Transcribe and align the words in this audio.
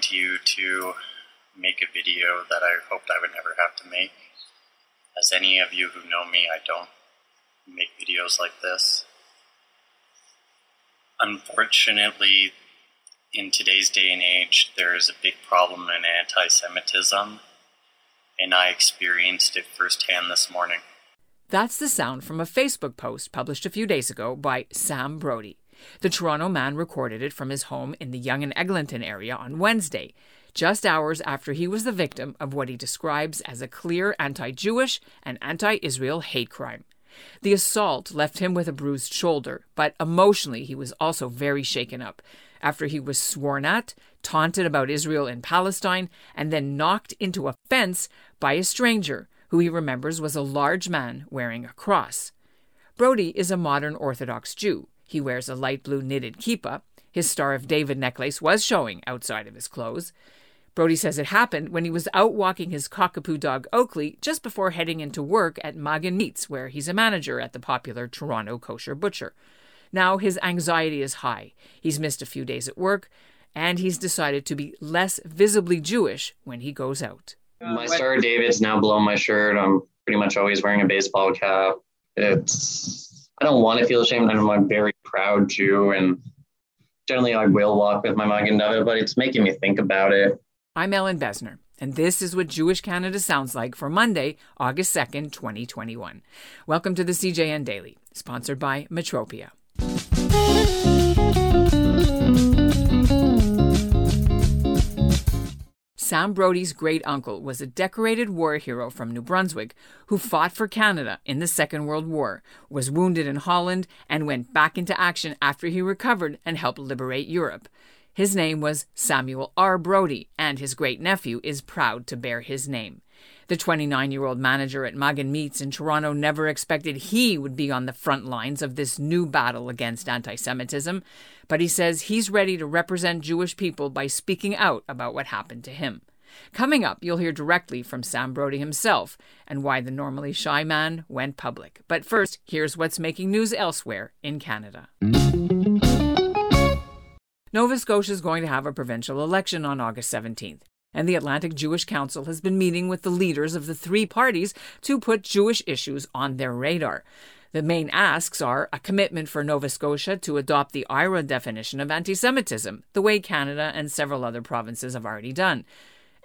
to 0.00 0.16
you 0.16 0.38
to 0.38 0.94
make 1.56 1.82
a 1.82 1.92
video 1.92 2.44
that 2.48 2.62
I 2.62 2.76
hoped 2.90 3.10
I 3.10 3.20
would 3.20 3.30
never 3.34 3.56
have 3.58 3.76
to 3.76 3.90
make. 3.90 4.12
As 5.18 5.32
any 5.34 5.58
of 5.58 5.72
you 5.72 5.88
who 5.88 6.08
know 6.08 6.24
me, 6.30 6.48
I 6.52 6.58
don't 6.64 6.88
make 7.66 7.88
videos 7.98 8.38
like 8.38 8.60
this. 8.62 9.04
Unfortunately, 11.20 12.52
in 13.32 13.50
today's 13.50 13.90
day 13.90 14.10
and 14.12 14.22
age, 14.22 14.72
there 14.76 14.94
is 14.94 15.08
a 15.08 15.22
big 15.22 15.34
problem 15.48 15.88
in 15.88 16.04
anti 16.04 16.48
Semitism, 16.48 17.40
and 18.38 18.54
I 18.54 18.68
experienced 18.68 19.56
it 19.56 19.64
firsthand 19.66 20.30
this 20.30 20.50
morning. 20.50 20.80
That's 21.48 21.78
the 21.78 21.88
sound 21.88 22.24
from 22.24 22.40
a 22.40 22.44
Facebook 22.44 22.96
post 22.96 23.32
published 23.32 23.64
a 23.66 23.70
few 23.70 23.86
days 23.86 24.10
ago 24.10 24.34
by 24.34 24.66
Sam 24.72 25.18
Brody. 25.18 25.58
The 26.00 26.10
Toronto 26.10 26.48
man 26.48 26.76
recorded 26.76 27.22
it 27.22 27.32
from 27.32 27.50
his 27.50 27.64
home 27.64 27.94
in 28.00 28.10
the 28.10 28.18
Yonge 28.18 28.44
and 28.44 28.52
Eglinton 28.56 29.02
area 29.02 29.34
on 29.34 29.58
Wednesday, 29.58 30.14
just 30.54 30.86
hours 30.86 31.20
after 31.22 31.52
he 31.52 31.68
was 31.68 31.84
the 31.84 31.92
victim 31.92 32.34
of 32.40 32.54
what 32.54 32.68
he 32.68 32.76
describes 32.76 33.40
as 33.42 33.60
a 33.60 33.68
clear 33.68 34.16
anti 34.18 34.50
Jewish 34.50 35.00
and 35.22 35.38
anti 35.42 35.78
Israel 35.82 36.20
hate 36.20 36.50
crime. 36.50 36.84
The 37.42 37.52
assault 37.52 38.12
left 38.12 38.38
him 38.38 38.54
with 38.54 38.68
a 38.68 38.72
bruised 38.72 39.12
shoulder, 39.12 39.66
but 39.74 39.94
emotionally 40.00 40.64
he 40.64 40.74
was 40.74 40.92
also 41.00 41.28
very 41.28 41.62
shaken 41.62 42.02
up 42.02 42.22
after 42.62 42.86
he 42.86 43.00
was 43.00 43.18
sworn 43.18 43.64
at, 43.64 43.94
taunted 44.22 44.66
about 44.66 44.90
Israel 44.90 45.26
and 45.26 45.42
Palestine, 45.42 46.08
and 46.34 46.52
then 46.52 46.76
knocked 46.76 47.12
into 47.20 47.48
a 47.48 47.54
fence 47.68 48.08
by 48.40 48.54
a 48.54 48.64
stranger 48.64 49.28
who 49.48 49.58
he 49.58 49.68
remembers 49.68 50.20
was 50.20 50.34
a 50.34 50.42
large 50.42 50.88
man 50.88 51.26
wearing 51.30 51.64
a 51.64 51.72
cross. 51.74 52.32
Brody 52.96 53.28
is 53.38 53.50
a 53.50 53.56
modern 53.56 53.94
Orthodox 53.94 54.54
Jew. 54.54 54.88
He 55.06 55.20
wears 55.20 55.48
a 55.48 55.54
light 55.54 55.82
blue 55.82 56.02
knitted 56.02 56.38
kippah. 56.38 56.82
His 57.10 57.30
Star 57.30 57.54
of 57.54 57.66
David 57.66 57.96
necklace 57.96 58.42
was 58.42 58.64
showing 58.64 59.02
outside 59.06 59.46
of 59.46 59.54
his 59.54 59.68
clothes. 59.68 60.12
Brody 60.74 60.96
says 60.96 61.18
it 61.18 61.26
happened 61.26 61.70
when 61.70 61.86
he 61.86 61.90
was 61.90 62.06
out 62.12 62.34
walking 62.34 62.70
his 62.70 62.88
cockapoo 62.88 63.40
dog 63.40 63.66
Oakley 63.72 64.18
just 64.20 64.42
before 64.42 64.72
heading 64.72 65.00
into 65.00 65.22
work 65.22 65.58
at 65.64 65.74
Magen 65.74 66.18
Meats, 66.18 66.50
where 66.50 66.68
he's 66.68 66.88
a 66.88 66.92
manager 66.92 67.40
at 67.40 67.54
the 67.54 67.58
popular 67.58 68.06
Toronto 68.06 68.58
kosher 68.58 68.94
butcher. 68.94 69.32
Now 69.90 70.18
his 70.18 70.38
anxiety 70.42 71.00
is 71.00 71.14
high. 71.14 71.54
He's 71.80 71.98
missed 71.98 72.20
a 72.20 72.26
few 72.26 72.44
days 72.44 72.68
at 72.68 72.76
work, 72.76 73.08
and 73.54 73.78
he's 73.78 73.96
decided 73.96 74.44
to 74.44 74.54
be 74.54 74.74
less 74.78 75.18
visibly 75.24 75.80
Jewish 75.80 76.34
when 76.44 76.60
he 76.60 76.72
goes 76.72 77.02
out. 77.02 77.36
My 77.62 77.86
Star 77.86 78.16
of 78.16 78.22
David's 78.22 78.60
now 78.60 78.78
below 78.78 79.00
my 79.00 79.14
shirt. 79.14 79.56
I'm 79.56 79.80
pretty 80.04 80.18
much 80.18 80.36
always 80.36 80.62
wearing 80.62 80.82
a 80.82 80.86
baseball 80.86 81.32
cap. 81.32 81.76
It's 82.16 83.05
I 83.38 83.44
don't 83.44 83.62
want 83.62 83.80
to 83.80 83.86
feel 83.86 84.00
ashamed. 84.00 84.30
I'm 84.30 84.48
a 84.48 84.66
very 84.66 84.94
proud 85.04 85.50
Jew, 85.50 85.90
and 85.90 86.22
generally 87.06 87.34
I 87.34 87.44
will 87.44 87.76
walk 87.76 88.02
with 88.02 88.16
my 88.16 88.24
Magen 88.24 88.56
David, 88.56 88.86
but 88.86 88.96
it's 88.96 89.18
making 89.18 89.44
me 89.44 89.52
think 89.52 89.78
about 89.78 90.12
it. 90.12 90.42
I'm 90.74 90.94
Ellin 90.94 91.18
Bessner, 91.18 91.58
and 91.78 91.96
this 91.96 92.22
is 92.22 92.34
what 92.34 92.46
Jewish 92.46 92.80
Canada 92.80 93.20
sounds 93.20 93.54
like 93.54 93.74
for 93.74 93.90
Monday, 93.90 94.38
August 94.56 94.96
2nd, 94.96 95.32
2021. 95.32 96.22
Welcome 96.66 96.94
to 96.94 97.04
the 97.04 97.12
CJN 97.12 97.64
Daily, 97.64 97.98
sponsored 98.14 98.58
by 98.58 98.86
Metropia. 98.90 99.50
Sam 106.06 106.34
Brody's 106.34 106.72
great 106.72 107.02
uncle 107.04 107.42
was 107.42 107.60
a 107.60 107.66
decorated 107.66 108.30
war 108.30 108.58
hero 108.58 108.90
from 108.90 109.10
New 109.10 109.22
Brunswick 109.22 109.74
who 110.06 110.18
fought 110.18 110.52
for 110.52 110.68
Canada 110.68 111.18
in 111.24 111.40
the 111.40 111.48
Second 111.48 111.86
World 111.86 112.06
War, 112.06 112.44
was 112.70 112.92
wounded 112.92 113.26
in 113.26 113.34
Holland, 113.34 113.88
and 114.08 114.24
went 114.24 114.54
back 114.54 114.78
into 114.78 114.98
action 115.00 115.34
after 115.42 115.66
he 115.66 115.82
recovered 115.82 116.38
and 116.46 116.58
helped 116.58 116.78
liberate 116.78 117.26
Europe. 117.26 117.68
His 118.14 118.36
name 118.36 118.60
was 118.60 118.86
Samuel 118.94 119.52
R. 119.56 119.78
Brody, 119.78 120.28
and 120.38 120.60
his 120.60 120.74
great 120.74 121.00
nephew 121.00 121.40
is 121.42 121.60
proud 121.60 122.06
to 122.06 122.16
bear 122.16 122.40
his 122.40 122.68
name. 122.68 123.00
The 123.48 123.56
29 123.56 124.10
year 124.10 124.24
old 124.24 124.38
manager 124.38 124.84
at 124.84 124.96
Magen 124.96 125.30
Meats 125.30 125.60
in 125.60 125.70
Toronto 125.70 126.12
never 126.12 126.48
expected 126.48 126.96
he 126.96 127.38
would 127.38 127.54
be 127.54 127.70
on 127.70 127.86
the 127.86 127.92
front 127.92 128.26
lines 128.26 128.60
of 128.60 128.74
this 128.74 128.98
new 128.98 129.24
battle 129.24 129.68
against 129.68 130.08
anti 130.08 130.34
Semitism, 130.34 131.04
but 131.46 131.60
he 131.60 131.68
says 131.68 132.02
he's 132.02 132.28
ready 132.28 132.56
to 132.56 132.66
represent 132.66 133.22
Jewish 133.22 133.56
people 133.56 133.88
by 133.88 134.08
speaking 134.08 134.56
out 134.56 134.82
about 134.88 135.14
what 135.14 135.26
happened 135.26 135.62
to 135.64 135.70
him. 135.70 136.02
Coming 136.52 136.84
up, 136.84 136.98
you'll 137.02 137.18
hear 137.18 137.30
directly 137.30 137.84
from 137.84 138.02
Sam 138.02 138.32
Brody 138.32 138.58
himself 138.58 139.16
and 139.46 139.62
why 139.62 139.80
the 139.80 139.92
normally 139.92 140.32
shy 140.32 140.64
man 140.64 141.04
went 141.08 141.36
public. 141.36 141.82
But 141.86 142.04
first, 142.04 142.40
here's 142.44 142.76
what's 142.76 142.98
making 142.98 143.30
news 143.30 143.52
elsewhere 143.52 144.12
in 144.24 144.40
Canada. 144.40 144.88
Nova 147.52 147.78
Scotia 147.78 148.12
is 148.12 148.20
going 148.20 148.42
to 148.42 148.48
have 148.48 148.66
a 148.66 148.72
provincial 148.72 149.22
election 149.22 149.64
on 149.64 149.80
August 149.80 150.12
17th 150.12 150.62
and 150.96 151.06
the 151.06 151.14
Atlantic 151.14 151.54
Jewish 151.54 151.84
Council 151.84 152.24
has 152.24 152.40
been 152.40 152.58
meeting 152.58 152.88
with 152.88 153.02
the 153.02 153.10
leaders 153.10 153.54
of 153.54 153.66
the 153.66 153.74
three 153.74 154.06
parties 154.06 154.54
to 154.80 154.98
put 154.98 155.22
Jewish 155.22 155.62
issues 155.66 156.08
on 156.14 156.38
their 156.38 156.52
radar. 156.52 157.04
The 157.52 157.62
main 157.62 157.90
asks 157.90 158.40
are 158.40 158.68
a 158.72 158.80
commitment 158.80 159.28
for 159.28 159.44
Nova 159.44 159.68
Scotia 159.68 160.16
to 160.16 160.38
adopt 160.38 160.72
the 160.72 160.86
IHRA 160.90 161.26
definition 161.26 161.80
of 161.80 161.90
anti 161.90 162.14
Semitism, 162.14 162.82
the 162.94 163.02
way 163.02 163.20
Canada 163.20 163.72
and 163.74 163.92
several 163.92 164.24
other 164.24 164.42
provinces 164.42 164.94
have 164.94 165.06
already 165.06 165.32
done. 165.32 165.64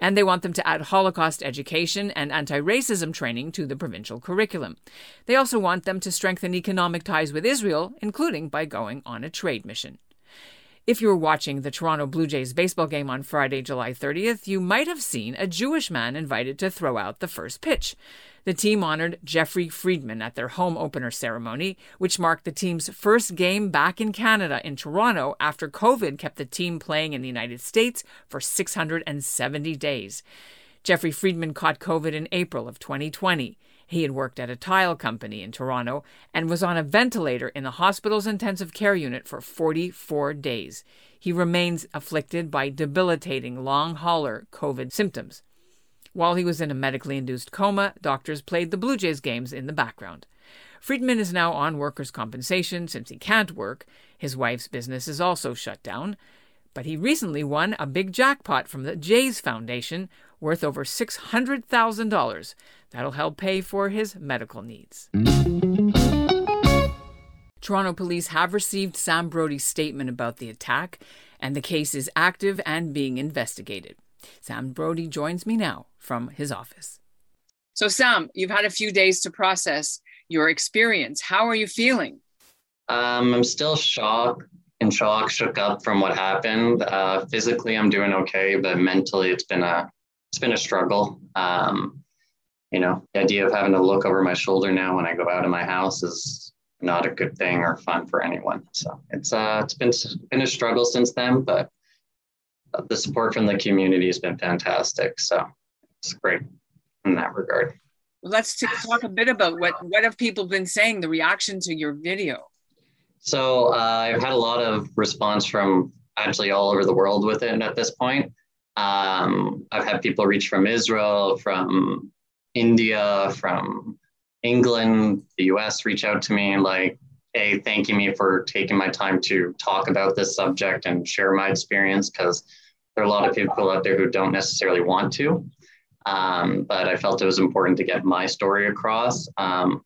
And 0.00 0.16
they 0.16 0.24
want 0.24 0.42
them 0.42 0.52
to 0.54 0.66
add 0.66 0.80
Holocaust 0.80 1.42
education 1.42 2.10
and 2.10 2.32
anti 2.32 2.58
racism 2.58 3.12
training 3.12 3.52
to 3.52 3.66
the 3.66 3.76
provincial 3.76 4.20
curriculum. 4.20 4.78
They 5.26 5.36
also 5.36 5.58
want 5.58 5.84
them 5.84 6.00
to 6.00 6.10
strengthen 6.10 6.54
economic 6.54 7.04
ties 7.04 7.32
with 7.32 7.46
Israel, 7.46 7.92
including 8.00 8.48
by 8.48 8.64
going 8.64 9.02
on 9.06 9.22
a 9.22 9.30
trade 9.30 9.64
mission. 9.64 9.98
If 10.84 11.00
you 11.00 11.06
were 11.06 11.16
watching 11.16 11.60
the 11.60 11.70
Toronto 11.70 12.06
Blue 12.06 12.26
Jays 12.26 12.52
baseball 12.52 12.88
game 12.88 13.08
on 13.08 13.22
Friday, 13.22 13.62
July 13.62 13.92
30th, 13.92 14.48
you 14.48 14.60
might 14.60 14.88
have 14.88 15.00
seen 15.00 15.36
a 15.38 15.46
Jewish 15.46 15.92
man 15.92 16.16
invited 16.16 16.58
to 16.58 16.70
throw 16.70 16.98
out 16.98 17.20
the 17.20 17.28
first 17.28 17.60
pitch. 17.60 17.94
The 18.44 18.52
team 18.52 18.82
honored 18.82 19.20
Jeffrey 19.22 19.68
Friedman 19.68 20.20
at 20.20 20.34
their 20.34 20.48
home 20.48 20.76
opener 20.76 21.12
ceremony, 21.12 21.78
which 21.98 22.18
marked 22.18 22.44
the 22.44 22.50
team's 22.50 22.88
first 22.88 23.36
game 23.36 23.70
back 23.70 24.00
in 24.00 24.10
Canada 24.10 24.60
in 24.64 24.74
Toronto 24.74 25.36
after 25.38 25.68
COVID 25.68 26.18
kept 26.18 26.34
the 26.34 26.44
team 26.44 26.80
playing 26.80 27.12
in 27.12 27.22
the 27.22 27.28
United 27.28 27.60
States 27.60 28.02
for 28.26 28.40
670 28.40 29.76
days. 29.76 30.24
Jeffrey 30.82 31.12
Friedman 31.12 31.54
caught 31.54 31.78
COVID 31.78 32.12
in 32.12 32.26
April 32.32 32.66
of 32.66 32.80
2020. 32.80 33.56
He 33.92 34.00
had 34.00 34.12
worked 34.12 34.40
at 34.40 34.48
a 34.48 34.56
tile 34.56 34.96
company 34.96 35.42
in 35.42 35.52
Toronto 35.52 36.02
and 36.32 36.48
was 36.48 36.62
on 36.62 36.78
a 36.78 36.82
ventilator 36.82 37.50
in 37.50 37.62
the 37.62 37.72
hospital's 37.72 38.26
intensive 38.26 38.72
care 38.72 38.94
unit 38.94 39.28
for 39.28 39.42
44 39.42 40.32
days. 40.32 40.82
He 41.20 41.30
remains 41.30 41.86
afflicted 41.92 42.50
by 42.50 42.70
debilitating 42.70 43.62
long 43.62 43.96
hauler 43.96 44.46
COVID 44.50 44.92
symptoms. 44.92 45.42
While 46.14 46.36
he 46.36 46.44
was 46.44 46.62
in 46.62 46.70
a 46.70 46.74
medically 46.74 47.18
induced 47.18 47.52
coma, 47.52 47.92
doctors 48.00 48.40
played 48.40 48.70
the 48.70 48.78
Blue 48.78 48.96
Jays 48.96 49.20
games 49.20 49.52
in 49.52 49.66
the 49.66 49.74
background. 49.74 50.26
Friedman 50.80 51.18
is 51.18 51.34
now 51.34 51.52
on 51.52 51.76
workers' 51.76 52.10
compensation 52.10 52.88
since 52.88 53.10
he 53.10 53.18
can't 53.18 53.52
work. 53.52 53.84
His 54.16 54.34
wife's 54.34 54.68
business 54.68 55.06
is 55.06 55.20
also 55.20 55.52
shut 55.52 55.82
down. 55.82 56.16
But 56.72 56.86
he 56.86 56.96
recently 56.96 57.44
won 57.44 57.76
a 57.78 57.86
big 57.86 58.12
jackpot 58.12 58.68
from 58.68 58.84
the 58.84 58.96
Jays 58.96 59.38
Foundation 59.38 60.08
worth 60.42 60.64
over 60.64 60.84
$600,000. 60.84 62.54
That'll 62.90 63.12
help 63.12 63.36
pay 63.38 63.60
for 63.60 63.88
his 63.88 64.16
medical 64.16 64.60
needs. 64.62 65.08
Toronto 67.62 67.92
police 67.92 68.26
have 68.26 68.52
received 68.52 68.96
Sam 68.96 69.28
Brody's 69.28 69.64
statement 69.64 70.10
about 70.10 70.38
the 70.38 70.50
attack, 70.50 70.98
and 71.38 71.54
the 71.54 71.60
case 71.60 71.94
is 71.94 72.10
active 72.16 72.60
and 72.66 72.92
being 72.92 73.18
investigated. 73.18 73.96
Sam 74.40 74.72
Brody 74.72 75.06
joins 75.06 75.46
me 75.46 75.56
now 75.56 75.86
from 75.96 76.28
his 76.28 76.50
office. 76.50 76.98
So, 77.74 77.88
Sam, 77.88 78.28
you've 78.34 78.50
had 78.50 78.64
a 78.64 78.70
few 78.70 78.92
days 78.92 79.20
to 79.20 79.30
process 79.30 80.00
your 80.28 80.48
experience. 80.48 81.22
How 81.22 81.46
are 81.48 81.54
you 81.54 81.66
feeling? 81.66 82.20
Um, 82.88 83.32
I'm 83.32 83.44
still 83.44 83.76
shocked 83.76 84.42
and 84.80 84.92
shock, 84.92 85.30
shook 85.30 85.56
up 85.56 85.84
from 85.84 86.00
what 86.00 86.16
happened. 86.16 86.82
Uh, 86.82 87.24
physically, 87.26 87.76
I'm 87.76 87.88
doing 87.88 88.12
okay, 88.12 88.56
but 88.56 88.78
mentally, 88.78 89.30
it's 89.30 89.44
been 89.44 89.62
a 89.62 89.90
it's 90.32 90.38
been 90.38 90.54
a 90.54 90.56
struggle. 90.56 91.20
Um, 91.34 92.02
you 92.70 92.80
know, 92.80 93.06
the 93.12 93.20
idea 93.20 93.44
of 93.44 93.52
having 93.52 93.72
to 93.72 93.82
look 93.82 94.06
over 94.06 94.22
my 94.22 94.32
shoulder 94.32 94.72
now 94.72 94.96
when 94.96 95.04
I 95.04 95.14
go 95.14 95.28
out 95.28 95.44
of 95.44 95.50
my 95.50 95.62
house 95.62 96.02
is 96.02 96.54
not 96.80 97.04
a 97.04 97.10
good 97.10 97.36
thing 97.36 97.58
or 97.58 97.76
fun 97.76 98.06
for 98.06 98.22
anyone. 98.22 98.62
So 98.72 99.02
it's 99.10 99.34
uh, 99.34 99.60
it's 99.62 99.74
been 99.74 99.92
been 100.30 100.40
a 100.40 100.46
struggle 100.46 100.86
since 100.86 101.12
then, 101.12 101.42
but 101.42 101.68
the 102.88 102.96
support 102.96 103.34
from 103.34 103.44
the 103.44 103.58
community 103.58 104.06
has 104.06 104.20
been 104.20 104.38
fantastic. 104.38 105.20
So 105.20 105.46
it's 106.00 106.14
great 106.14 106.40
in 107.04 107.14
that 107.16 107.34
regard. 107.34 107.74
Let's 108.22 108.58
talk 108.58 109.02
a 109.02 109.10
bit 109.10 109.28
about 109.28 109.60
what 109.60 109.84
what 109.84 110.02
have 110.02 110.16
people 110.16 110.46
been 110.46 110.64
saying, 110.64 111.02
the 111.02 111.10
reaction 111.10 111.60
to 111.60 111.74
your 111.74 111.92
video. 111.92 112.46
So 113.18 113.66
uh, 113.66 113.76
I've 113.76 114.22
had 114.22 114.32
a 114.32 114.36
lot 114.36 114.62
of 114.62 114.88
response 114.96 115.44
from 115.44 115.92
actually 116.16 116.52
all 116.52 116.70
over 116.70 116.86
the 116.86 116.94
world 116.94 117.26
with 117.26 117.42
it 117.42 117.60
at 117.60 117.76
this 117.76 117.90
point. 117.90 118.32
Um, 118.76 119.66
I've 119.70 119.84
had 119.84 120.02
people 120.02 120.26
reach 120.26 120.48
from 120.48 120.66
Israel, 120.66 121.36
from 121.36 122.10
India, 122.54 123.32
from 123.36 123.98
England, 124.42 125.22
the 125.38 125.44
US 125.44 125.84
reach 125.84 126.04
out 126.04 126.22
to 126.22 126.32
me 126.32 126.56
like, 126.56 126.98
hey, 127.32 127.60
thanking 127.60 127.96
me 127.96 128.12
for 128.12 128.42
taking 128.42 128.76
my 128.76 128.88
time 128.88 129.20
to 129.22 129.54
talk 129.54 129.88
about 129.88 130.16
this 130.16 130.36
subject 130.36 130.84
and 130.84 131.06
share 131.06 131.32
my 131.32 131.48
experience 131.48 132.10
because 132.10 132.44
there 132.94 133.04
are 133.04 133.06
a 133.06 133.10
lot 133.10 133.28
of 133.28 133.34
people 133.34 133.70
out 133.70 133.84
there 133.84 133.96
who 133.96 134.10
don't 134.10 134.32
necessarily 134.32 134.80
want 134.80 135.12
to. 135.14 135.48
Um, 136.04 136.64
but 136.64 136.88
I 136.88 136.96
felt 136.96 137.22
it 137.22 137.26
was 137.26 137.38
important 137.38 137.76
to 137.78 137.84
get 137.84 138.04
my 138.04 138.26
story 138.26 138.66
across. 138.66 139.28
Um, 139.38 139.84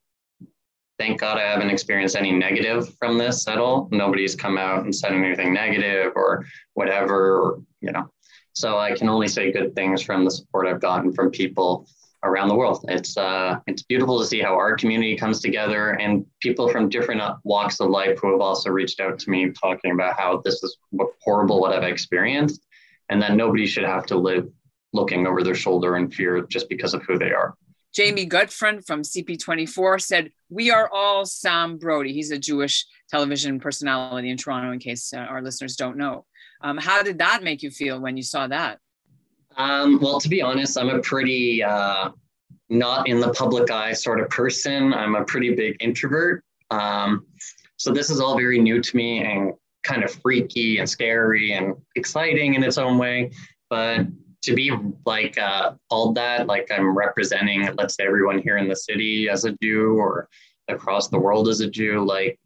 thank 0.97 1.19
God 1.21 1.37
I 1.37 1.43
haven't 1.43 1.69
experienced 1.69 2.15
any 2.15 2.31
negative 2.31 2.93
from 2.97 3.17
this 3.17 3.47
at 3.47 3.59
all. 3.59 3.87
Nobody's 3.91 4.35
come 4.35 4.57
out 4.57 4.83
and 4.83 4.93
said 4.93 5.13
anything 5.13 5.53
negative 5.53 6.13
or 6.15 6.45
whatever, 6.73 7.39
or, 7.39 7.61
you 7.81 7.91
know. 7.91 8.09
So 8.57 8.79
I 8.79 8.93
can 8.93 9.07
only 9.07 9.27
say 9.27 9.51
good 9.51 9.75
things 9.75 10.01
from 10.01 10.25
the 10.25 10.31
support 10.31 10.65
I've 10.65 10.81
gotten 10.81 11.13
from 11.13 11.29
people 11.29 11.87
around 12.23 12.47
the 12.47 12.55
world. 12.55 12.83
It's 12.87 13.15
uh, 13.15 13.59
it's 13.67 13.83
beautiful 13.83 14.19
to 14.19 14.25
see 14.25 14.39
how 14.39 14.55
our 14.55 14.75
community 14.75 15.15
comes 15.15 15.41
together 15.41 15.91
and 15.91 16.25
people 16.41 16.67
from 16.67 16.89
different 16.89 17.21
walks 17.43 17.79
of 17.79 17.91
life 17.91 18.17
who 18.19 18.31
have 18.31 18.41
also 18.41 18.71
reached 18.71 18.99
out 18.99 19.19
to 19.19 19.29
me 19.29 19.51
talking 19.51 19.91
about 19.91 20.19
how 20.19 20.41
this 20.43 20.63
is 20.63 20.75
horrible 21.21 21.61
what 21.61 21.71
I've 21.71 21.83
experienced, 21.83 22.65
and 23.09 23.21
that 23.21 23.35
nobody 23.35 23.67
should 23.67 23.85
have 23.85 24.07
to 24.07 24.17
live 24.17 24.49
looking 24.91 25.27
over 25.27 25.43
their 25.43 25.55
shoulder 25.55 25.95
in 25.97 26.09
fear 26.09 26.41
just 26.41 26.67
because 26.67 26.95
of 26.95 27.03
who 27.03 27.19
they 27.19 27.31
are. 27.31 27.53
Jamie 27.93 28.27
Gutfreund 28.27 28.85
from 28.85 29.01
CP24 29.01 30.01
said, 30.01 30.31
We 30.49 30.71
are 30.71 30.89
all 30.91 31.25
Sam 31.25 31.77
Brody. 31.77 32.13
He's 32.13 32.31
a 32.31 32.37
Jewish 32.37 32.85
television 33.09 33.59
personality 33.59 34.29
in 34.29 34.37
Toronto, 34.37 34.71
in 34.71 34.79
case 34.79 35.13
uh, 35.13 35.19
our 35.19 35.41
listeners 35.41 35.75
don't 35.75 35.97
know. 35.97 36.25
Um, 36.61 36.77
how 36.77 37.03
did 37.03 37.19
that 37.19 37.43
make 37.43 37.63
you 37.63 37.71
feel 37.71 37.99
when 37.99 38.17
you 38.17 38.23
saw 38.23 38.47
that? 38.47 38.79
Um, 39.57 39.99
well, 40.01 40.19
to 40.19 40.29
be 40.29 40.41
honest, 40.41 40.77
I'm 40.77 40.89
a 40.89 40.99
pretty 40.99 41.63
uh, 41.63 42.09
not 42.69 43.07
in 43.07 43.19
the 43.19 43.31
public 43.33 43.71
eye 43.71 43.93
sort 43.93 44.19
of 44.19 44.29
person. 44.29 44.93
I'm 44.93 45.15
a 45.15 45.23
pretty 45.23 45.55
big 45.55 45.77
introvert. 45.79 46.43
Um, 46.69 47.25
so 47.77 47.91
this 47.91 48.09
is 48.09 48.19
all 48.19 48.35
very 48.35 48.59
new 48.59 48.81
to 48.81 48.97
me 48.97 49.23
and 49.23 49.53
kind 49.83 50.03
of 50.03 50.11
freaky 50.11 50.79
and 50.79 50.89
scary 50.89 51.53
and 51.53 51.75
exciting 51.95 52.55
in 52.55 52.63
its 52.63 52.77
own 52.77 52.97
way. 52.97 53.31
But 53.69 54.07
to 54.43 54.53
be 54.53 54.71
like 55.05 55.37
uh, 55.37 55.73
called 55.89 56.15
that, 56.15 56.47
like 56.47 56.71
I'm 56.71 56.97
representing, 56.97 57.67
let's 57.77 57.95
say, 57.95 58.05
everyone 58.05 58.39
here 58.39 58.57
in 58.57 58.67
the 58.67 58.75
city 58.75 59.29
as 59.29 59.45
a 59.45 59.55
Jew 59.61 59.95
or 59.97 60.29
across 60.67 61.07
the 61.07 61.19
world 61.19 61.47
as 61.47 61.61
a 61.61 61.69
Jew, 61.69 62.05
like 62.05 62.39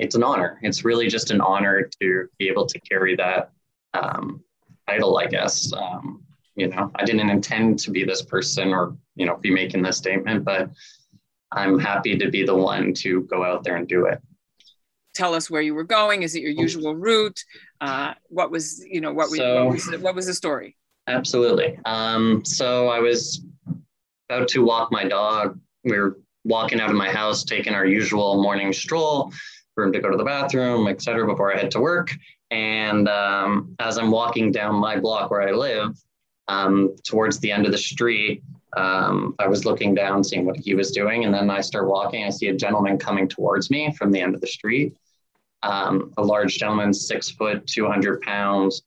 it's 0.00 0.14
an 0.14 0.22
honor. 0.22 0.58
It's 0.62 0.82
really 0.84 1.08
just 1.08 1.30
an 1.30 1.42
honor 1.42 1.88
to 2.00 2.26
be 2.38 2.48
able 2.48 2.66
to 2.66 2.80
carry 2.80 3.14
that 3.16 3.52
um, 3.92 4.42
title, 4.88 5.18
I 5.18 5.26
guess. 5.26 5.72
Um, 5.74 6.22
you 6.56 6.68
know, 6.68 6.90
I 6.94 7.04
didn't 7.04 7.28
intend 7.28 7.78
to 7.80 7.90
be 7.90 8.04
this 8.04 8.22
person 8.22 8.68
or, 8.68 8.96
you 9.14 9.26
know, 9.26 9.36
be 9.36 9.50
making 9.50 9.82
this 9.82 9.98
statement, 9.98 10.44
but 10.44 10.70
I'm 11.52 11.78
happy 11.78 12.16
to 12.16 12.30
be 12.30 12.44
the 12.44 12.54
one 12.54 12.94
to 12.94 13.22
go 13.24 13.44
out 13.44 13.62
there 13.62 13.76
and 13.76 13.86
do 13.86 14.06
it. 14.06 14.20
Tell 15.14 15.34
us 15.34 15.50
where 15.50 15.60
you 15.60 15.74
were 15.74 15.84
going. 15.84 16.22
Is 16.22 16.34
it 16.34 16.40
your 16.40 16.52
usual 16.52 16.96
route? 16.96 17.44
Uh, 17.80 18.14
what 18.28 18.50
was, 18.50 18.82
you 18.88 19.02
know, 19.02 19.12
what, 19.12 19.28
so, 19.28 19.64
what, 19.64 19.74
was, 19.74 19.90
what 20.00 20.14
was 20.14 20.26
the 20.26 20.34
story? 20.34 20.76
Absolutely. 21.08 21.78
Um, 21.84 22.42
so 22.44 22.88
I 22.88 23.00
was 23.00 23.44
about 24.30 24.48
to 24.48 24.64
walk 24.64 24.90
my 24.92 25.04
dog. 25.04 25.58
We 25.84 25.98
were 25.98 26.18
walking 26.44 26.80
out 26.80 26.88
of 26.88 26.96
my 26.96 27.10
house, 27.10 27.44
taking 27.44 27.74
our 27.74 27.84
usual 27.84 28.42
morning 28.42 28.72
stroll 28.72 29.32
him 29.82 29.92
to 29.92 30.00
go 30.00 30.10
to 30.10 30.16
the 30.16 30.24
bathroom, 30.24 30.88
etc. 30.88 31.26
before 31.26 31.54
I 31.54 31.58
head 31.58 31.70
to 31.72 31.80
work. 31.80 32.12
And 32.50 33.08
um, 33.08 33.74
as 33.78 33.98
I'm 33.98 34.10
walking 34.10 34.50
down 34.50 34.74
my 34.74 34.98
block 34.98 35.30
where 35.30 35.42
I 35.42 35.52
live, 35.52 35.96
um, 36.48 36.96
towards 37.04 37.38
the 37.38 37.52
end 37.52 37.66
of 37.66 37.72
the 37.72 37.78
street, 37.78 38.42
um, 38.76 39.34
I 39.38 39.46
was 39.46 39.64
looking 39.64 39.94
down, 39.94 40.24
seeing 40.24 40.44
what 40.44 40.56
he 40.56 40.74
was 40.74 40.90
doing. 40.90 41.24
And 41.24 41.32
then 41.32 41.50
I 41.50 41.60
start 41.60 41.88
walking. 41.88 42.24
I 42.24 42.30
see 42.30 42.48
a 42.48 42.56
gentleman 42.56 42.98
coming 42.98 43.28
towards 43.28 43.70
me 43.70 43.92
from 43.92 44.10
the 44.10 44.20
end 44.20 44.34
of 44.34 44.40
the 44.40 44.46
street. 44.46 44.96
Um, 45.62 46.12
a 46.16 46.22
large 46.22 46.56
gentleman, 46.56 46.92
six 46.92 47.30
foot, 47.30 47.66
200 47.66 48.20
pounds, 48.22 48.82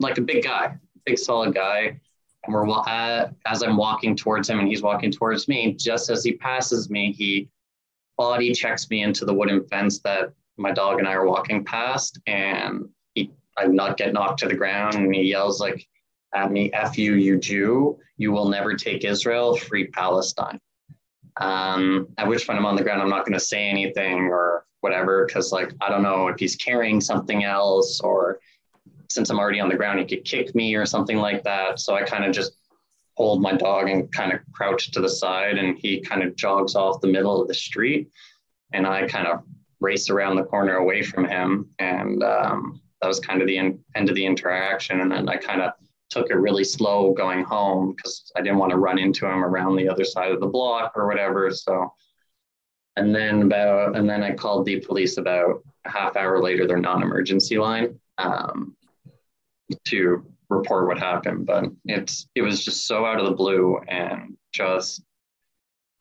like 0.00 0.18
a 0.18 0.22
big 0.22 0.44
guy, 0.44 0.76
big 1.04 1.18
solid 1.18 1.54
guy. 1.54 2.00
And 2.44 2.54
we're 2.54 2.68
uh, 2.68 3.30
as 3.46 3.62
I'm 3.62 3.76
walking 3.76 4.16
towards 4.16 4.48
him 4.48 4.58
and 4.58 4.68
he's 4.68 4.82
walking 4.82 5.10
towards 5.10 5.48
me, 5.48 5.74
just 5.74 6.10
as 6.10 6.24
he 6.24 6.32
passes 6.32 6.90
me, 6.90 7.12
he 7.12 7.48
body 8.16 8.52
checks 8.52 8.88
me 8.90 9.02
into 9.02 9.24
the 9.24 9.34
wooden 9.34 9.64
fence 9.68 10.00
that 10.00 10.32
my 10.56 10.72
dog 10.72 10.98
and 10.98 11.08
I 11.08 11.12
are 11.12 11.26
walking 11.26 11.64
past. 11.64 12.18
And 12.26 12.88
he, 13.14 13.30
I 13.58 13.66
not 13.66 13.96
get 13.96 14.12
knocked 14.12 14.40
to 14.40 14.48
the 14.48 14.54
ground 14.54 14.94
and 14.94 15.14
he 15.14 15.22
yells 15.22 15.60
like 15.60 15.86
at 16.34 16.50
me, 16.50 16.70
F 16.72 16.98
you, 16.98 17.14
you 17.14 17.38
Jew, 17.38 17.98
you 18.16 18.32
will 18.32 18.48
never 18.48 18.74
take 18.74 19.04
Israel, 19.04 19.56
free 19.56 19.86
Palestine. 19.88 20.60
Um, 21.40 22.08
at 22.18 22.26
which 22.26 22.46
point 22.46 22.58
I'm 22.58 22.66
on 22.66 22.76
the 22.76 22.82
ground, 22.82 23.02
I'm 23.02 23.10
not 23.10 23.26
going 23.26 23.34
to 23.34 23.40
say 23.40 23.68
anything 23.68 24.24
or 24.24 24.64
whatever, 24.80 25.26
because 25.26 25.52
like, 25.52 25.72
I 25.80 25.88
don't 25.88 26.02
know 26.02 26.28
if 26.28 26.38
he's 26.38 26.56
carrying 26.56 27.00
something 27.00 27.44
else 27.44 28.00
or 28.00 28.40
since 29.10 29.30
I'm 29.30 29.38
already 29.38 29.60
on 29.60 29.68
the 29.68 29.76
ground, 29.76 29.98
he 29.98 30.04
could 30.04 30.24
kick 30.24 30.54
me 30.54 30.74
or 30.74 30.86
something 30.86 31.18
like 31.18 31.44
that. 31.44 31.78
So 31.78 31.94
I 31.94 32.02
kind 32.02 32.24
of 32.24 32.32
just 32.34 32.52
hold 33.16 33.40
my 33.40 33.52
dog 33.52 33.88
and 33.88 34.12
kind 34.12 34.32
of 34.32 34.40
crouch 34.52 34.90
to 34.90 35.00
the 35.00 35.08
side 35.08 35.58
and 35.58 35.78
he 35.78 36.00
kind 36.00 36.22
of 36.22 36.36
jogs 36.36 36.74
off 36.74 37.00
the 37.00 37.06
middle 37.06 37.40
of 37.40 37.48
the 37.48 37.54
street 37.54 38.10
and 38.72 38.86
I 38.86 39.06
kind 39.06 39.26
of 39.26 39.42
race 39.80 40.10
around 40.10 40.36
the 40.36 40.44
corner 40.44 40.76
away 40.76 41.02
from 41.02 41.26
him. 41.26 41.68
And 41.78 42.22
um, 42.22 42.80
that 43.00 43.08
was 43.08 43.20
kind 43.20 43.40
of 43.40 43.48
the 43.48 43.58
end, 43.58 43.78
end 43.94 44.08
of 44.08 44.14
the 44.14 44.24
interaction. 44.24 45.00
And 45.00 45.10
then 45.10 45.28
I 45.28 45.36
kind 45.36 45.62
of 45.62 45.72
took 46.10 46.30
it 46.30 46.36
really 46.36 46.64
slow 46.64 47.12
going 47.12 47.44
home 47.44 47.94
because 47.94 48.30
I 48.36 48.40
didn't 48.40 48.58
want 48.58 48.70
to 48.70 48.78
run 48.78 48.98
into 48.98 49.26
him 49.26 49.44
around 49.44 49.76
the 49.76 49.88
other 49.88 50.04
side 50.04 50.32
of 50.32 50.40
the 50.40 50.46
block 50.46 50.92
or 50.96 51.06
whatever. 51.06 51.50
So, 51.50 51.92
and 52.96 53.14
then 53.14 53.42
about, 53.42 53.96
and 53.96 54.08
then 54.08 54.22
I 54.22 54.32
called 54.32 54.66
the 54.66 54.80
police 54.80 55.18
about 55.18 55.62
a 55.84 55.90
half 55.90 56.16
hour 56.16 56.42
later, 56.42 56.66
their 56.66 56.78
non 56.78 57.02
emergency 57.02 57.58
line. 57.58 57.98
Um, 58.18 58.76
to 59.84 60.24
report 60.48 60.86
what 60.86 60.98
happened, 60.98 61.46
but 61.46 61.64
it's 61.84 62.28
it 62.34 62.42
was 62.42 62.64
just 62.64 62.86
so 62.86 63.04
out 63.04 63.18
of 63.18 63.26
the 63.26 63.34
blue 63.34 63.78
and 63.88 64.36
just 64.52 65.02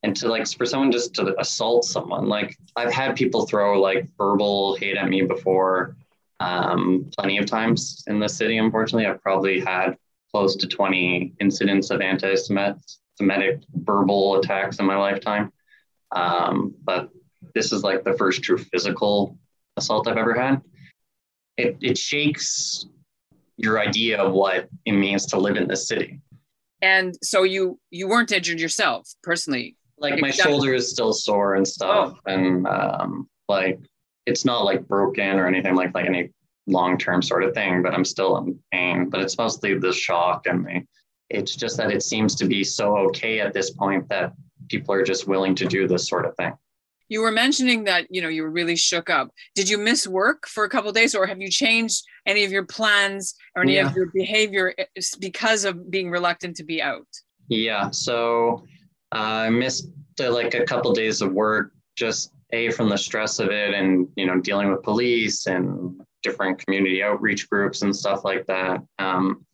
and 0.04 0.16
to 0.18 0.28
like 0.28 0.48
for 0.48 0.66
someone 0.66 0.92
just 0.92 1.16
to 1.16 1.40
assault 1.40 1.84
someone 1.84 2.28
like 2.28 2.56
I've 2.76 2.94
had 2.94 3.16
people 3.16 3.48
throw 3.48 3.82
like 3.82 4.08
verbal 4.18 4.76
hate 4.76 4.98
at 4.98 5.10
me 5.10 5.24
before 5.24 5.96
um, 6.40 7.10
plenty 7.18 7.38
of 7.38 7.46
times 7.46 8.04
in 8.08 8.20
the 8.20 8.30
city. 8.30 8.58
Unfortunately, 8.58 9.08
I've 9.08 9.22
probably 9.22 9.60
had 9.60 9.98
close 10.32 10.56
to 10.58 10.68
20 10.68 11.34
incidents 11.40 11.90
of 11.92 12.02
anti-Semitic 12.02 13.62
verbal 13.74 14.38
attacks 14.38 14.80
in 14.80 14.86
my 14.86 14.98
lifetime. 14.98 15.52
Um, 16.12 16.76
but 16.84 17.10
this 17.54 17.72
is 17.72 17.84
like 17.84 18.04
the 18.04 18.14
first 18.14 18.44
true 18.44 18.58
physical 18.58 19.38
assault 19.78 20.08
I've 20.08 20.18
ever 20.18 20.34
had. 20.34 20.62
It, 21.58 21.78
it 21.82 21.98
shakes 21.98 22.86
your 23.58 23.80
idea 23.80 24.22
of 24.22 24.34
what 24.34 24.70
it 24.86 24.92
means 24.92 25.26
to 25.28 25.38
live 25.38 25.56
in 25.56 25.68
this 25.68 25.88
city. 25.88 26.20
And 26.82 27.16
so 27.24 27.44
you 27.44 27.80
you 27.90 28.08
weren't 28.08 28.32
injured 28.32 28.60
yourself 28.60 29.10
personally. 29.24 29.76
Like 29.98 30.20
my 30.20 30.32
shoulder 30.32 30.74
is 30.74 30.92
still 30.92 31.14
sore 31.14 31.56
and 31.56 31.68
stuff, 31.68 32.18
oh. 32.28 32.32
and 32.32 32.68
um, 32.68 33.30
like 33.48 33.80
it's 34.26 34.44
not 34.44 34.66
like 34.66 34.88
broken 34.88 35.40
or 35.40 35.48
anything 35.48 35.76
like 35.76 35.96
like 35.96 36.06
any 36.06 36.32
long 36.68 36.98
term 36.98 37.22
sort 37.22 37.44
of 37.44 37.54
thing, 37.54 37.82
but 37.82 37.94
I'm 37.94 38.06
still 38.06 38.38
in 38.38 38.60
pain. 38.72 39.10
But 39.10 39.22
it's 39.22 39.38
mostly 39.38 39.78
the 39.78 39.94
shock 39.94 40.48
and 40.48 40.66
the. 40.66 40.82
It's 41.30 41.56
just 41.56 41.78
that 41.78 41.92
it 41.92 42.04
seems 42.04 42.36
to 42.36 42.46
be 42.46 42.64
so 42.64 42.98
okay 42.98 43.40
at 43.40 43.54
this 43.54 43.72
point 43.72 44.08
that 44.10 44.34
people 44.70 44.94
are 44.94 45.04
just 45.04 45.28
willing 45.28 45.56
to 45.56 45.66
do 45.66 45.88
this 45.88 46.08
sort 46.08 46.26
of 46.26 46.36
thing 46.36 46.54
you 47.10 47.22
were 47.22 47.32
mentioning 47.32 47.84
that 47.86 48.08
you 48.10 48.22
know 48.22 48.30
you 48.30 48.44
were 48.44 48.52
really 48.52 48.76
shook 48.76 49.10
up. 49.10 49.30
Did 49.56 49.70
you 49.70 49.78
miss 49.78 50.08
work 50.08 50.48
for 50.48 50.64
a 50.64 50.70
couple 50.70 50.92
days 50.92 51.16
or 51.16 51.26
have 51.28 51.42
you 51.42 51.50
changed 51.50 52.04
any 52.26 52.44
of 52.44 52.52
your 52.52 52.66
plans 52.66 53.36
or 53.56 53.64
any 53.64 53.76
yeah. 53.76 53.88
of 53.88 53.96
your 53.96 54.08
behavior 54.14 54.74
eh, 54.78 54.86
because 55.20 55.66
of 55.66 55.90
being 55.92 56.10
reluctant 56.10 56.56
to 56.58 56.64
be 56.64 56.82
out? 56.82 57.08
Yeah 57.48 57.92
so 57.92 58.64
uh, 59.12 59.46
i 59.46 59.50
missed 59.50 59.90
uh, 60.20 60.32
like 60.32 60.56
a 60.56 60.66
couple 60.66 60.92
days 60.94 61.22
of 61.22 61.32
work 61.32 61.72
just 61.96 62.32
a 62.54 62.72
from 62.72 62.90
the 62.90 62.98
stress 62.98 63.40
of 63.40 63.50
it 63.50 63.74
and 63.74 64.08
you 64.16 64.26
know 64.26 64.40
dealing 64.40 64.72
with 64.72 64.82
police 64.82 65.46
and 65.46 66.02
different 66.24 66.58
community 66.58 67.04
outreach 67.04 67.48
groups 67.50 67.84
and 67.84 67.96
stuff 67.96 68.26
like 68.26 68.48
that. 68.48 68.82
Um, 68.98 69.46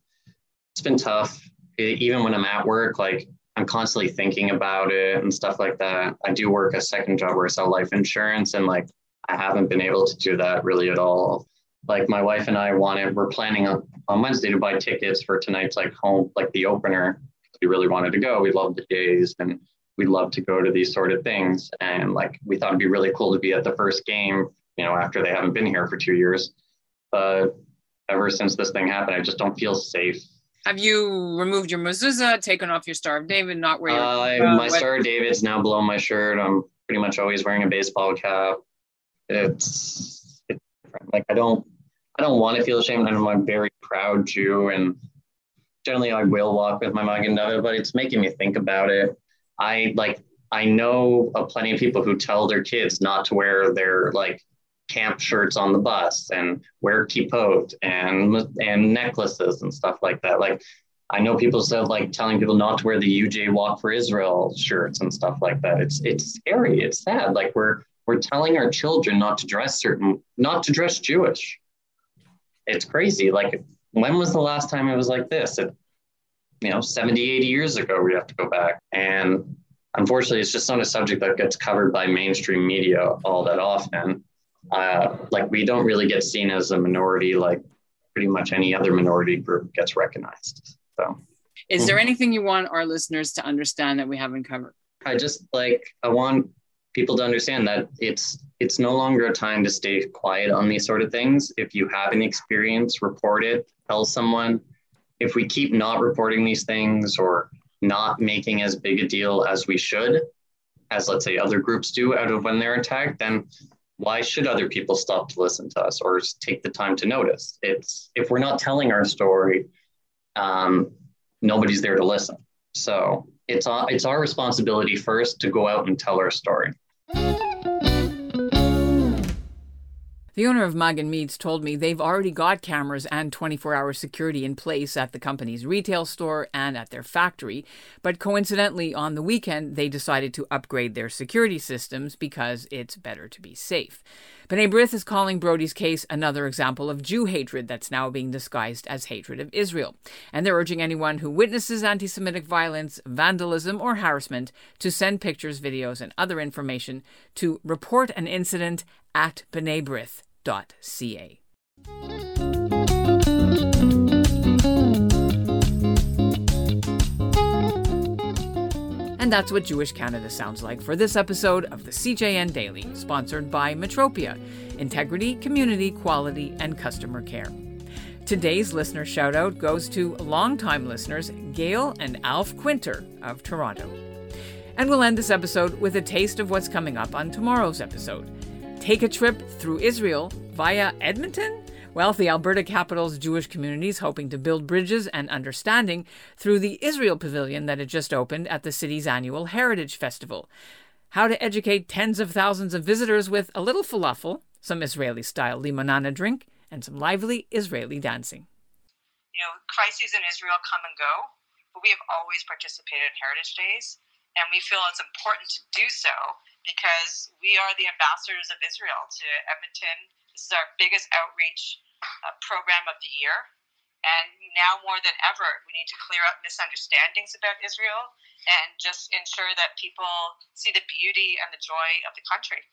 it's 0.74 0.82
been 0.82 0.98
tough 0.98 1.42
even 1.78 2.24
when 2.24 2.34
i'm 2.34 2.46
at 2.46 2.66
work 2.66 3.00
like 3.00 3.28
I'm 3.62 3.68
constantly 3.68 4.12
thinking 4.12 4.50
about 4.50 4.92
it 4.92 5.22
and 5.22 5.32
stuff 5.32 5.60
like 5.60 5.78
that. 5.78 6.16
I 6.26 6.34
do 6.34 6.50
work 6.50 6.74
a 6.74 6.82
second 6.82 7.20
job 7.20 7.36
where 7.36 7.46
I 7.46 7.48
sell 7.48 7.70
life 7.70 7.90
insurance, 7.94 8.56
and 8.56 8.66
like 8.66 8.90
I 9.30 9.38
haven't 9.38 9.68
been 9.68 9.82
able 9.82 10.08
to 10.08 10.18
do 10.18 10.36
that 10.38 10.64
really 10.64 10.90
at 10.90 10.98
all. 10.98 11.48
Like 11.88 12.10
my 12.10 12.24
wife 12.24 12.48
and 12.48 12.58
I 12.58 12.74
wanted, 12.74 13.16
we're 13.16 13.28
planning 13.28 13.68
on, 13.68 13.88
on 14.08 14.20
Wednesday 14.20 14.50
to 14.50 14.58
buy 14.58 14.80
tickets 14.80 15.22
for 15.22 15.38
tonight's 15.38 15.76
like 15.76 15.94
home, 15.94 16.32
like 16.36 16.52
the 16.54 16.66
opener. 16.66 17.22
We 17.62 17.68
really 17.68 17.88
wanted 17.88 18.14
to 18.14 18.20
go. 18.20 18.42
We 18.42 18.52
love 18.52 18.76
the 18.76 18.86
Jays 18.90 19.36
and 19.38 19.60
we 19.96 20.08
love 20.08 20.32
to 20.32 20.42
go 20.42 20.64
to 20.64 20.72
these 20.72 20.92
sort 20.92 21.12
of 21.12 21.24
things. 21.24 21.70
And 21.82 22.14
like 22.16 22.40
we 22.44 22.58
thought 22.58 22.70
it'd 22.70 22.80
be 22.80 22.88
really 22.88 23.12
cool 23.16 23.32
to 23.32 23.40
be 23.40 23.54
at 23.54 23.64
the 23.64 23.76
first 23.76 24.08
game, 24.08 24.48
you 24.78 24.86
know, 24.86 24.96
after 24.96 25.22
they 25.22 25.30
haven't 25.30 25.54
been 25.54 25.68
here 25.68 25.88
for 25.88 25.98
two 25.98 26.16
years. 26.16 26.52
But 27.12 27.56
ever 28.10 28.32
since 28.32 28.56
this 28.56 28.72
thing 28.72 28.88
happened, 28.88 29.16
I 29.16 29.22
just 29.22 29.38
don't 29.38 29.58
feel 29.58 29.76
safe 29.76 30.20
have 30.66 30.80
you 30.80 31.38
removed 31.38 31.72
your 31.72 31.80
mezuzah, 31.80 32.42
taken 32.42 32.70
off 32.70 32.88
your 32.88 32.94
Star 32.94 33.18
of 33.18 33.28
David, 33.28 33.58
not 33.58 33.80
your 33.80 33.92
uh, 33.92 34.56
my 34.56 34.68
what? 34.68 34.72
Star 34.72 34.98
of 34.98 35.04
David's 35.04 35.44
now 35.44 35.62
below 35.62 35.82
my 35.82 35.98
shirt. 35.98 36.40
I'm 36.40 36.64
pretty 36.88 37.02
much 37.02 37.20
always 37.20 37.44
wearing 37.44 37.64
a 37.64 37.68
baseball 37.68 38.14
cap. 38.14 38.58
It's, 39.30 40.42
it's 40.50 40.62
different. 40.84 41.14
like 41.14 41.26
I 41.30 41.34
don't 41.34 41.66
I 42.20 42.24
don't 42.24 42.40
want 42.40 42.58
to 42.58 42.64
feel 42.64 42.80
ashamed. 42.80 43.08
I'm 43.08 43.26
a 43.26 43.38
very 43.44 43.70
proud 43.82 44.28
Jew, 44.28 44.70
and 44.70 44.96
generally 45.86 46.12
I 46.12 46.24
will 46.24 46.54
walk 46.54 46.82
with 46.82 46.94
my 46.94 47.04
Magen 47.04 47.36
David, 47.36 47.64
but 47.64 47.76
it's 47.76 47.96
making 47.96 48.22
me 48.22 48.30
think 48.30 48.58
about 48.58 48.90
it. 48.90 49.18
I 49.60 49.94
like 49.96 50.22
I 50.52 50.66
know 50.66 51.32
of 51.34 51.50
plenty 51.50 51.72
of 51.72 51.80
people 51.80 52.04
who 52.04 52.18
tell 52.18 52.48
their 52.48 52.64
kids 52.64 53.02
not 53.02 53.26
to 53.26 53.36
wear 53.36 53.74
their 53.74 54.12
like 54.12 54.44
camp 54.92 55.20
shirts 55.20 55.56
on 55.56 55.72
the 55.72 55.80
bus 55.80 56.30
and 56.32 56.62
wear 56.82 57.06
kippot 57.06 57.74
and 57.82 58.36
and 58.60 58.94
necklaces 58.94 59.62
and 59.62 59.74
stuff 59.74 60.00
like 60.02 60.22
that. 60.22 60.40
Like 60.40 60.62
I 61.10 61.20
know 61.20 61.36
people 61.36 61.62
said 61.62 61.88
like 61.88 62.12
telling 62.12 62.40
people 62.40 62.56
not 62.56 62.80
to 62.80 62.86
wear 62.86 63.00
the 63.00 63.22
UJA 63.22 63.52
Walk 63.52 63.82
for 63.82 63.92
Israel 63.92 64.54
shirts 64.58 65.02
and 65.02 65.14
stuff 65.14 65.40
like 65.42 65.62
that. 65.62 65.82
It's 65.82 66.02
it's 66.04 66.34
scary. 66.34 66.82
It's 66.82 67.04
sad. 67.04 67.34
Like 67.34 67.54
we're 67.56 67.82
we're 68.06 68.20
telling 68.20 68.58
our 68.58 68.70
children 68.70 69.20
not 69.20 69.38
to 69.40 69.46
dress 69.46 69.80
certain, 69.80 70.22
not 70.38 70.64
to 70.64 70.72
dress 70.72 71.00
Jewish. 71.00 71.60
It's 72.68 72.86
crazy. 72.86 73.32
Like 73.32 73.64
when 73.92 74.18
was 74.18 74.34
the 74.34 74.42
last 74.42 74.70
time 74.70 74.88
it 74.90 74.96
was 74.96 75.08
like 75.08 75.30
this? 75.30 75.58
It, 75.58 75.74
you 76.62 76.70
know, 76.70 76.82
70, 76.82 77.20
80 77.20 77.48
years 77.48 77.78
ago, 77.78 78.02
we 78.02 78.14
have 78.14 78.28
to 78.28 78.36
go 78.36 78.48
back. 78.48 78.80
And 78.92 79.56
unfortunately, 79.98 80.42
it's 80.42 80.52
just 80.52 80.70
not 80.70 80.80
a 80.80 80.86
subject 80.86 81.20
that 81.22 81.36
gets 81.36 81.56
covered 81.56 81.92
by 81.92 82.06
mainstream 82.06 82.66
media 82.66 83.04
all 83.26 83.44
that 83.46 83.60
often. 83.60 84.24
Uh, 84.72 85.18
like 85.32 85.50
we 85.50 85.66
don't 85.66 85.86
really 85.86 86.08
get 86.08 86.24
seen 86.24 86.50
as 86.52 86.72
a 86.72 86.78
minority, 86.78 87.36
like 87.36 87.62
pretty 88.14 88.28
much 88.28 88.54
any 88.54 88.76
other 88.76 88.94
minority 88.94 89.38
group 89.38 89.74
gets 89.74 89.96
recognized. 89.96 90.78
So, 91.00 91.22
is 91.70 91.88
there 91.88 92.00
anything 92.00 92.32
you 92.34 92.44
want 92.44 92.68
our 92.70 92.86
listeners 92.86 93.34
to 93.34 93.46
understand 93.46 94.00
that 94.00 94.08
we 94.08 94.18
haven't 94.18 94.44
covered? 94.44 94.74
I 95.06 95.16
just 95.16 95.46
like 95.54 95.84
I 96.04 96.10
want 96.10 96.50
people 96.94 97.16
to 97.18 97.24
understand 97.24 97.68
that 97.68 97.90
it's 98.00 98.44
it's 98.60 98.78
no 98.78 98.96
longer 98.96 99.26
a 99.28 99.34
time 99.34 99.64
to 99.64 99.70
stay 99.70 100.06
quiet 100.06 100.52
on 100.52 100.70
these 100.70 100.86
sort 100.86 101.02
of 101.02 101.12
things. 101.12 101.52
If 101.58 101.74
you 101.74 101.88
have 101.88 102.12
an 102.12 102.22
experience, 102.22 103.02
report 103.02 103.44
it, 103.44 103.72
tell 103.90 104.06
someone. 104.06 104.62
If 105.20 105.36
we 105.36 105.48
keep 105.48 105.72
not 105.72 106.00
reporting 106.00 106.44
these 106.44 106.64
things 106.64 107.18
or 107.18 107.50
not 107.82 108.20
making 108.20 108.62
as 108.62 108.76
big 108.76 109.00
a 109.00 109.08
deal 109.08 109.44
as 109.44 109.68
we 109.68 109.78
should, 109.78 110.22
as 110.92 111.08
let's 111.08 111.26
say 111.26 111.38
other 111.38 111.60
groups 111.60 111.92
do 111.92 112.18
out 112.18 112.32
of 112.32 112.44
when 112.44 112.60
they're 112.60 112.76
attacked, 112.76 113.20
then 113.20 113.48
why 114.02 114.22
should 114.22 114.48
other 114.48 114.68
people 114.68 114.96
stop 114.96 115.30
to 115.30 115.40
listen 115.40 115.70
to 115.70 115.80
us 115.80 116.02
or 116.02 116.20
take 116.40 116.64
the 116.64 116.70
time 116.70 116.96
to 116.96 117.06
notice? 117.06 117.60
It's 117.62 118.10
if 118.16 118.32
we're 118.32 118.40
not 118.40 118.58
telling 118.58 118.92
our 118.92 119.06
story, 119.06 119.68
um, 120.36 120.92
nobody's 121.44 121.84
there 121.84 121.96
to 121.96 122.04
listen. 122.04 122.38
So 122.74 123.28
it's 123.48 123.68
it's 123.70 124.06
our 124.06 124.20
responsibility 124.20 124.96
first 124.96 125.40
to 125.42 125.52
go 125.52 125.68
out 125.68 125.88
and 125.88 126.00
tell 126.00 126.20
our 126.20 126.32
story. 126.32 126.74
The 130.34 130.48
owner 130.48 130.64
of 130.64 130.74
Magen 130.74 131.10
Meats 131.10 131.38
told 131.38 131.62
me 131.62 131.76
they've 131.76 132.00
already 132.00 132.32
got 132.32 132.62
cameras 132.62 133.06
and 133.08 133.34
24 133.34 133.76
hour 133.76 133.92
security 133.92 134.46
in 134.46 134.56
place 134.56 134.96
at 134.96 135.12
the 135.12 135.20
company's 135.20 135.66
retail 135.66 136.06
store 136.06 136.48
and 136.54 136.78
at 136.78 136.90
their 136.90 137.04
factory, 137.04 137.66
but 138.02 138.18
coincidentally, 138.18 138.96
on 138.96 139.16
the 139.16 139.22
weekend, 139.22 139.76
they 139.76 139.90
decided 139.90 140.34
to 140.36 140.48
upgrade 140.50 140.96
their 140.96 141.10
security 141.10 141.60
systems 141.60 142.16
because 142.16 142.66
it's 142.72 142.96
better 142.96 143.28
to 143.28 143.42
be 143.42 143.54
safe. 143.54 144.02
B'nai 144.52 144.70
B'rith 144.70 144.94
is 144.94 145.06
calling 145.06 145.40
Brody's 145.40 145.72
case 145.72 146.06
another 146.10 146.46
example 146.46 146.90
of 146.90 147.02
Jew 147.02 147.24
hatred 147.24 147.70
that's 147.70 147.90
now 147.90 148.10
being 148.10 148.32
disguised 148.32 148.86
as 148.88 149.06
hatred 149.06 149.40
of 149.40 149.50
Israel. 149.54 149.96
And 150.34 150.46
they're 150.46 150.58
urging 150.58 150.82
anyone 150.82 151.20
who 151.20 151.30
witnesses 151.30 151.86
anti 151.86 152.06
Semitic 152.06 152.46
violence, 152.46 153.00
vandalism, 153.06 153.80
or 153.80 153.96
harassment 153.96 154.52
to 154.80 154.92
send 154.92 155.22
pictures, 155.22 155.62
videos, 155.62 156.02
and 156.02 156.14
other 156.18 156.42
information 156.42 157.02
to 157.36 157.62
report 157.64 158.10
an 158.18 158.28
incident 158.28 158.84
at 159.16 159.44
bnaibrith.ca. 159.54 161.41
And 169.32 169.38
that's 169.38 169.52
what 169.54 169.64
Jewish 169.64 169.94
Canada 169.94 170.30
sounds 170.30 170.62
like 170.62 170.82
for 170.82 170.94
this 170.94 171.16
episode 171.16 171.64
of 171.72 171.86
the 171.86 171.92
CJN 171.92 172.52
Daily, 172.52 172.86
sponsored 172.94 173.50
by 173.50 173.74
Metropia 173.74 174.38
Integrity, 174.78 175.36
Community, 175.36 175.90
Quality, 175.90 176.54
and 176.60 176.78
Customer 176.78 177.22
Care. 177.22 177.48
Today's 178.26 178.74
listener 178.74 179.06
shout 179.06 179.34
out 179.34 179.58
goes 179.58 179.88
to 179.88 180.18
longtime 180.18 180.86
listeners 180.86 181.32
Gail 181.54 181.96
and 182.02 182.20
Alf 182.26 182.58
Quinter 182.58 183.06
of 183.22 183.42
Toronto. 183.42 183.90
And 184.76 184.90
we'll 184.90 185.02
end 185.02 185.18
this 185.18 185.32
episode 185.32 185.80
with 185.80 185.96
a 185.96 186.02
taste 186.02 186.42
of 186.42 186.50
what's 186.50 186.68
coming 186.68 186.98
up 186.98 187.16
on 187.16 187.32
tomorrow's 187.32 187.80
episode. 187.80 188.30
Take 188.82 189.02
a 189.02 189.08
trip 189.08 189.42
through 189.60 189.80
Israel 189.80 190.30
via 190.52 190.92
Edmonton? 191.00 191.61
Well, 191.94 192.14
the 192.14 192.30
Alberta 192.30 192.64
capital's 192.64 193.20
Jewish 193.20 193.48
community 193.48 193.90
is 193.90 194.00
hoping 194.00 194.30
to 194.30 194.38
build 194.38 194.64
bridges 194.66 195.12
and 195.12 195.28
understanding 195.28 196.08
through 196.40 196.60
the 196.60 196.80
Israel 196.80 197.20
Pavilion 197.20 197.66
that 197.68 197.84
had 197.84 197.92
just 197.92 198.14
opened 198.14 198.48
at 198.48 198.64
the 198.64 198.72
city's 198.72 199.06
annual 199.06 199.52
Heritage 199.52 200.00
Festival. 200.00 200.48
How 201.20 201.28
to 201.28 201.36
educate 201.44 201.92
tens 201.92 202.24
of 202.24 202.32
thousands 202.32 202.72
of 202.72 202.88
visitors 202.88 203.30
with 203.30 203.52
a 203.54 203.60
little 203.60 203.84
falafel, 203.84 204.40
some 204.64 204.80
Israeli 204.80 205.22
style 205.22 205.60
limonana 205.60 206.14
drink, 206.16 206.48
and 206.72 206.80
some 206.80 206.96
lively 206.96 207.52
Israeli 207.52 208.00
dancing. 208.00 208.48
You 209.36 209.44
know, 209.44 209.60
crises 209.68 210.16
in 210.16 210.24
Israel 210.32 210.64
come 210.64 210.88
and 210.88 210.96
go, 210.96 211.28
but 211.76 211.84
we 211.84 211.92
have 211.92 212.00
always 212.08 212.40
participated 212.48 213.12
in 213.12 213.20
Heritage 213.20 213.52
Days, 213.60 214.00
and 214.40 214.48
we 214.48 214.64
feel 214.64 214.80
it's 214.88 215.04
important 215.04 215.52
to 215.52 215.62
do 215.76 215.92
so 215.92 216.16
because 216.64 217.36
we 217.44 217.60
are 217.60 217.76
the 217.76 217.92
ambassadors 217.92 218.48
of 218.48 218.64
Israel 218.64 219.12
to 219.12 219.28
Edmonton. 219.52 220.08
This 220.34 220.48
is 220.48 220.54
our 220.56 220.68
biggest 220.80 221.08
outreach 221.14 221.82
uh, 222.26 222.34
program 222.42 222.88
of 222.88 222.98
the 223.04 223.12
year. 223.20 223.36
And 224.02 224.34
now 224.58 224.82
more 224.82 224.98
than 225.06 225.14
ever, 225.22 225.46
we 225.70 225.78
need 225.78 225.86
to 225.94 225.98
clear 226.10 226.26
up 226.26 226.42
misunderstandings 226.42 227.38
about 227.38 227.62
Israel 227.62 228.18
and 228.50 228.74
just 228.82 229.14
ensure 229.14 229.54
that 229.62 229.78
people 229.78 230.10
see 230.58 230.74
the 230.74 230.82
beauty 230.90 231.38
and 231.38 231.54
the 231.54 231.62
joy 231.62 232.02
of 232.10 232.18
the 232.18 232.26
country. 232.26 232.66